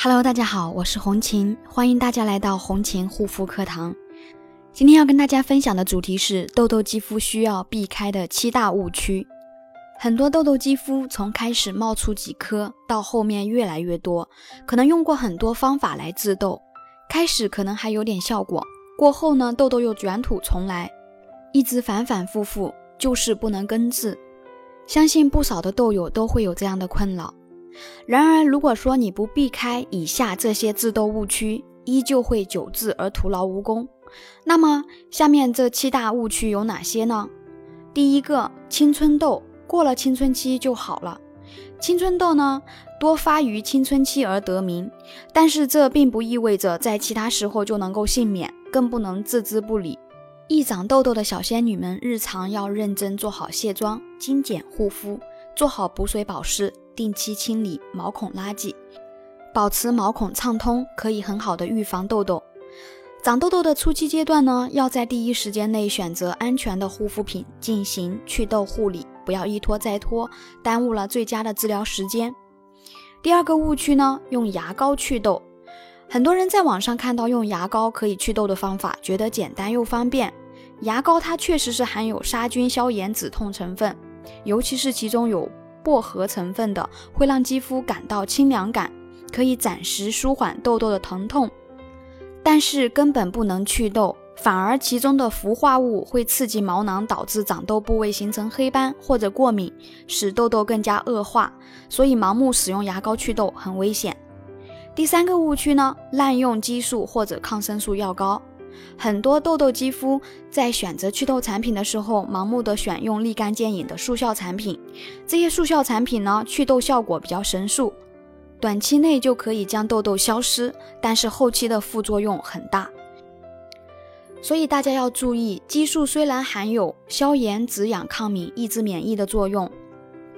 [0.00, 3.92] Hello，大家好，我是红琴，欢迎大家来到红琴护肤课堂。
[4.72, 9.26] 今天要跟大家分享的主题是痘痘肌肤需要避开的七大误区。
[9.98, 14.28] 很多痘痘肌肤从开始冒出几颗，到后面越来越多，
[14.64, 16.62] 可能用过很多方法来治痘，
[17.08, 18.64] 开始可能还有点效果，
[18.96, 20.88] 过后呢，痘痘又卷土重来，
[21.52, 24.16] 一直反反复复，就是不能根治。
[24.86, 27.34] 相信不少的痘友都会有这样的困扰。
[28.06, 33.88] 然而，如果说你不避开以下这些治痘误区，依旧会久治而徒劳无功。
[34.44, 37.28] 那么，下面这七大误区有哪些呢？
[37.92, 41.20] 第一个，青春痘过了青春期就好了。
[41.80, 42.62] 青春痘呢，
[42.98, 44.90] 多发于青春期而得名，
[45.32, 49.98] 但是这并不意味着在其他时候就能够幸免，更不能置之不理。
[50.48, 55.20] 易长痘痘的小仙女们，日常要认真做好卸妆、精简护肤，
[55.54, 56.72] 做好补水保湿。
[56.98, 58.74] 定期清理毛孔垃圾，
[59.54, 62.42] 保持毛孔畅通，可以很好的预防痘痘。
[63.22, 70.28] 长痘痘的初期阶段呢，要在第一时间内选择安全的护肤品进行祛痘护理，不要一拖再拖，
[70.60, 72.34] 耽误了最佳的治疗时间。
[73.22, 75.40] 第二个误区呢，用牙膏祛痘。
[76.10, 80.34] 很多人在网上看到用牙膏可以祛痘的方法，觉得简单又方便。
[80.80, 83.96] 牙膏它确实是含有杀菌、消炎、止痛成分，
[84.42, 85.48] 尤其是其中有。
[85.88, 88.92] 薄荷成分的会让肌肤感到清凉感，
[89.32, 91.50] 可以暂时舒缓痘痘的疼痛，
[92.42, 99.72] 但是根本不能祛痘，反而其中的氟化物会刺激毛囊，导致长痘部位形成黑斑或者过敏，
[100.06, 101.50] 使痘痘更加恶化。
[101.88, 104.14] 所以盲目使用牙膏祛痘很危险。
[104.94, 108.42] 第三个误区呢，滥用激素或者抗生素药膏。
[108.96, 114.78] 很多痘痘肌肤在选择祛痘产品的时候，盲目的选用立竿见影的速效产品。
[115.26, 117.92] 这些速效产品呢，祛痘效果比较神速，
[118.60, 122.90] 短期内就可以将痘痘消失，但是后期的副作用很大。
[124.40, 129.70] 所以大家要注意，激素虽然含有消炎、止痒、抗敏、抑制免疫的作用。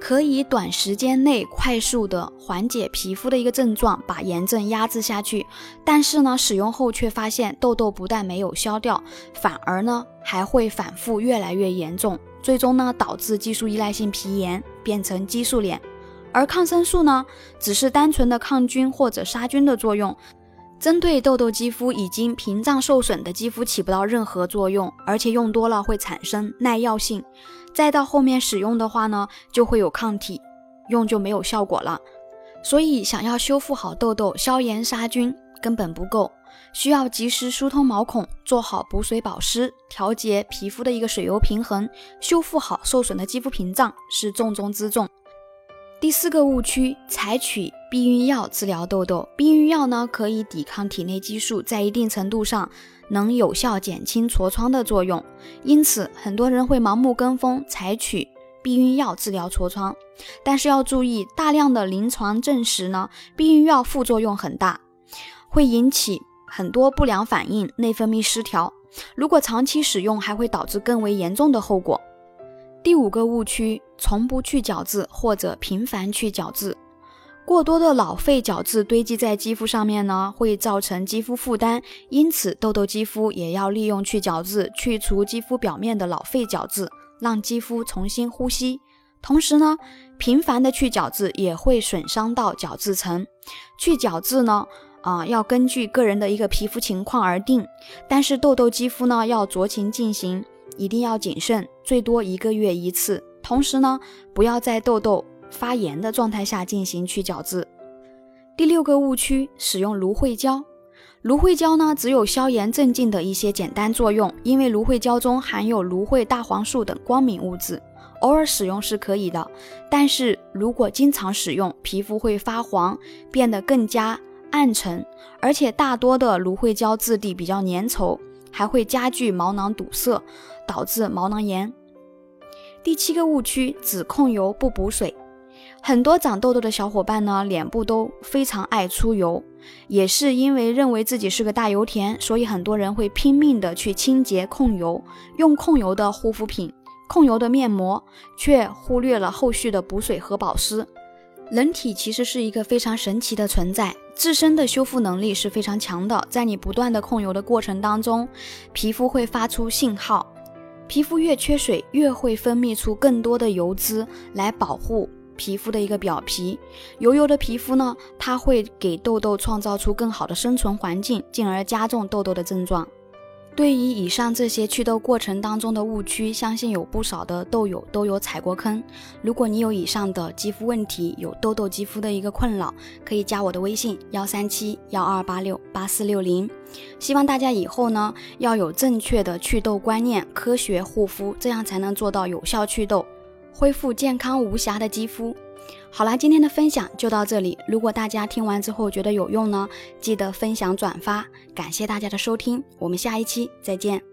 [0.01, 5.47] 可以短时间内快速的缓解皮肤的一个症状，把炎症压制下去。
[5.85, 9.01] 但是呢，使用后却发现痘痘不但没有消掉，
[9.35, 15.81] 反而呢还会反复越来越严重，最终呢导致激素依赖性皮炎，变成激素脸。
[16.33, 17.27] 而抗生素呢，
[17.59, 20.17] 只是单纯的抗菌或者杀菌的作用，
[20.81, 27.23] 针对痘痘肌肤已经屏障受损的肌肤起不到任何作用，而且用多了会产生耐药性。
[27.75, 30.41] 再到后面使用的话呢，就会有抗体，
[30.89, 32.01] 用就没有效果了。
[32.65, 36.33] 所以想要修复好痘痘、消炎杀菌根本不够，
[36.73, 41.87] 需要及时疏通毛孔，做好补水保湿，调节皮肤的一个水油平衡，
[42.21, 45.07] 修复好受损的肌肤屏障是重中之重。
[46.01, 49.29] 第四个误区，采取避孕药治疗痘痘。
[49.37, 52.71] 避孕药呢，可以抵抗体内激素，在一定程度上
[53.11, 55.23] 能有效减轻痤疮的作用。
[55.63, 58.27] 因此，很多人会盲目跟风采取
[58.63, 59.95] 避孕药治疗痤疮。
[60.43, 64.81] 但是要注意，大量的临床证实呢，避孕药副作用很大，
[65.51, 66.19] 会引起
[66.49, 68.73] 很多不良反应，内分泌失调。
[69.15, 72.01] 如果长期使用，还会导致更为严重的后果。
[72.83, 76.75] 第五个误区，从不去角质或者频繁去角质，
[77.45, 81.83] 过多的老废角质堆积在肌肤上面呢，会造成肌肤负担。
[82.09, 86.89] 因此，痘痘肌肤也要利用去角质去除肌肤表面的老废角质，
[87.21, 88.81] 让肌肤重新呼吸。
[89.21, 89.77] 同时呢，
[90.17, 93.27] 频繁的去角质也会损伤到角质层。
[93.79, 94.65] 去角质呢，
[95.03, 97.67] 啊，要根据个人的一个皮肤情况而定，
[98.09, 100.43] 但是痘痘肌肤呢，要酌情进行。
[100.81, 103.23] 一定要谨慎，最多一个月一次。
[103.43, 104.01] 同时呢，
[104.33, 107.69] 不要在痘痘发炎的状态下进行去角质。
[108.57, 110.65] 第六个误区，使用芦荟胶。
[111.21, 117.79] 芦荟胶呢，只有消炎镇静的一些简单作用，因为芦荟胶中含有芦荟大黄素等光敏物质，
[118.23, 119.47] 偶尔使用是可以的。
[119.91, 122.99] 但是如果经常使用，皮肤会发黄，
[123.31, 124.19] 变得更加
[124.51, 125.05] 暗沉，
[125.43, 128.19] 而且大多的芦荟胶质地比较粘稠。
[128.53, 130.21] 还会加剧毛囊堵塞，
[130.71, 131.73] 导致毛囊炎。
[132.85, 135.17] 第七个误区，只控油不补水。
[135.83, 139.43] 很多长痘痘的小伙伴呢，脸部都非常爱出油，
[139.89, 145.03] 也是因为认为自己是个大油田，所以很多人会拼命的去清洁控油，
[145.39, 146.73] 用控油的护肤品、
[147.09, 148.03] 控油的面膜，
[148.39, 150.87] 却忽略了后续的补水和保湿。
[151.51, 156.25] 人体其实是一个非常神奇的存在，自身的修复能力是非常强的。
[156.31, 158.29] 在你不断的控油的过程当中，
[158.73, 160.33] 皮肤会发出信号，
[160.91, 164.05] 皮肤越缺水，越会分泌出更多的油脂
[164.35, 166.59] 来保护皮肤的一个表皮，
[166.99, 172.85] 油油的皮肤呢，它会给痘痘创造出更好的生存环境，进而加重痘痘的症状。
[173.61, 178.83] 对于以上这些祛痘过程当中的误区，相信有不少的痘友都有踩过坑。
[179.21, 182.73] 如果你有以上的肌肤问题，有痘痘肌肤的一个困扰，
[183.05, 186.49] 可以加我的微信幺三七幺二八六八四六零。
[186.99, 193.05] 希望大家以后呢要有正确的祛痘观念，科学护肤，这样才能做到有效祛痘，
[193.61, 195.37] 恢复健康无瑕的肌肤。
[195.91, 197.59] 好啦，今天的分享就到这里。
[197.69, 199.69] 如果大家听完之后觉得有用呢，
[200.01, 201.27] 记得分享转发。
[201.55, 204.10] 感谢大家的收听，我们下一期再见。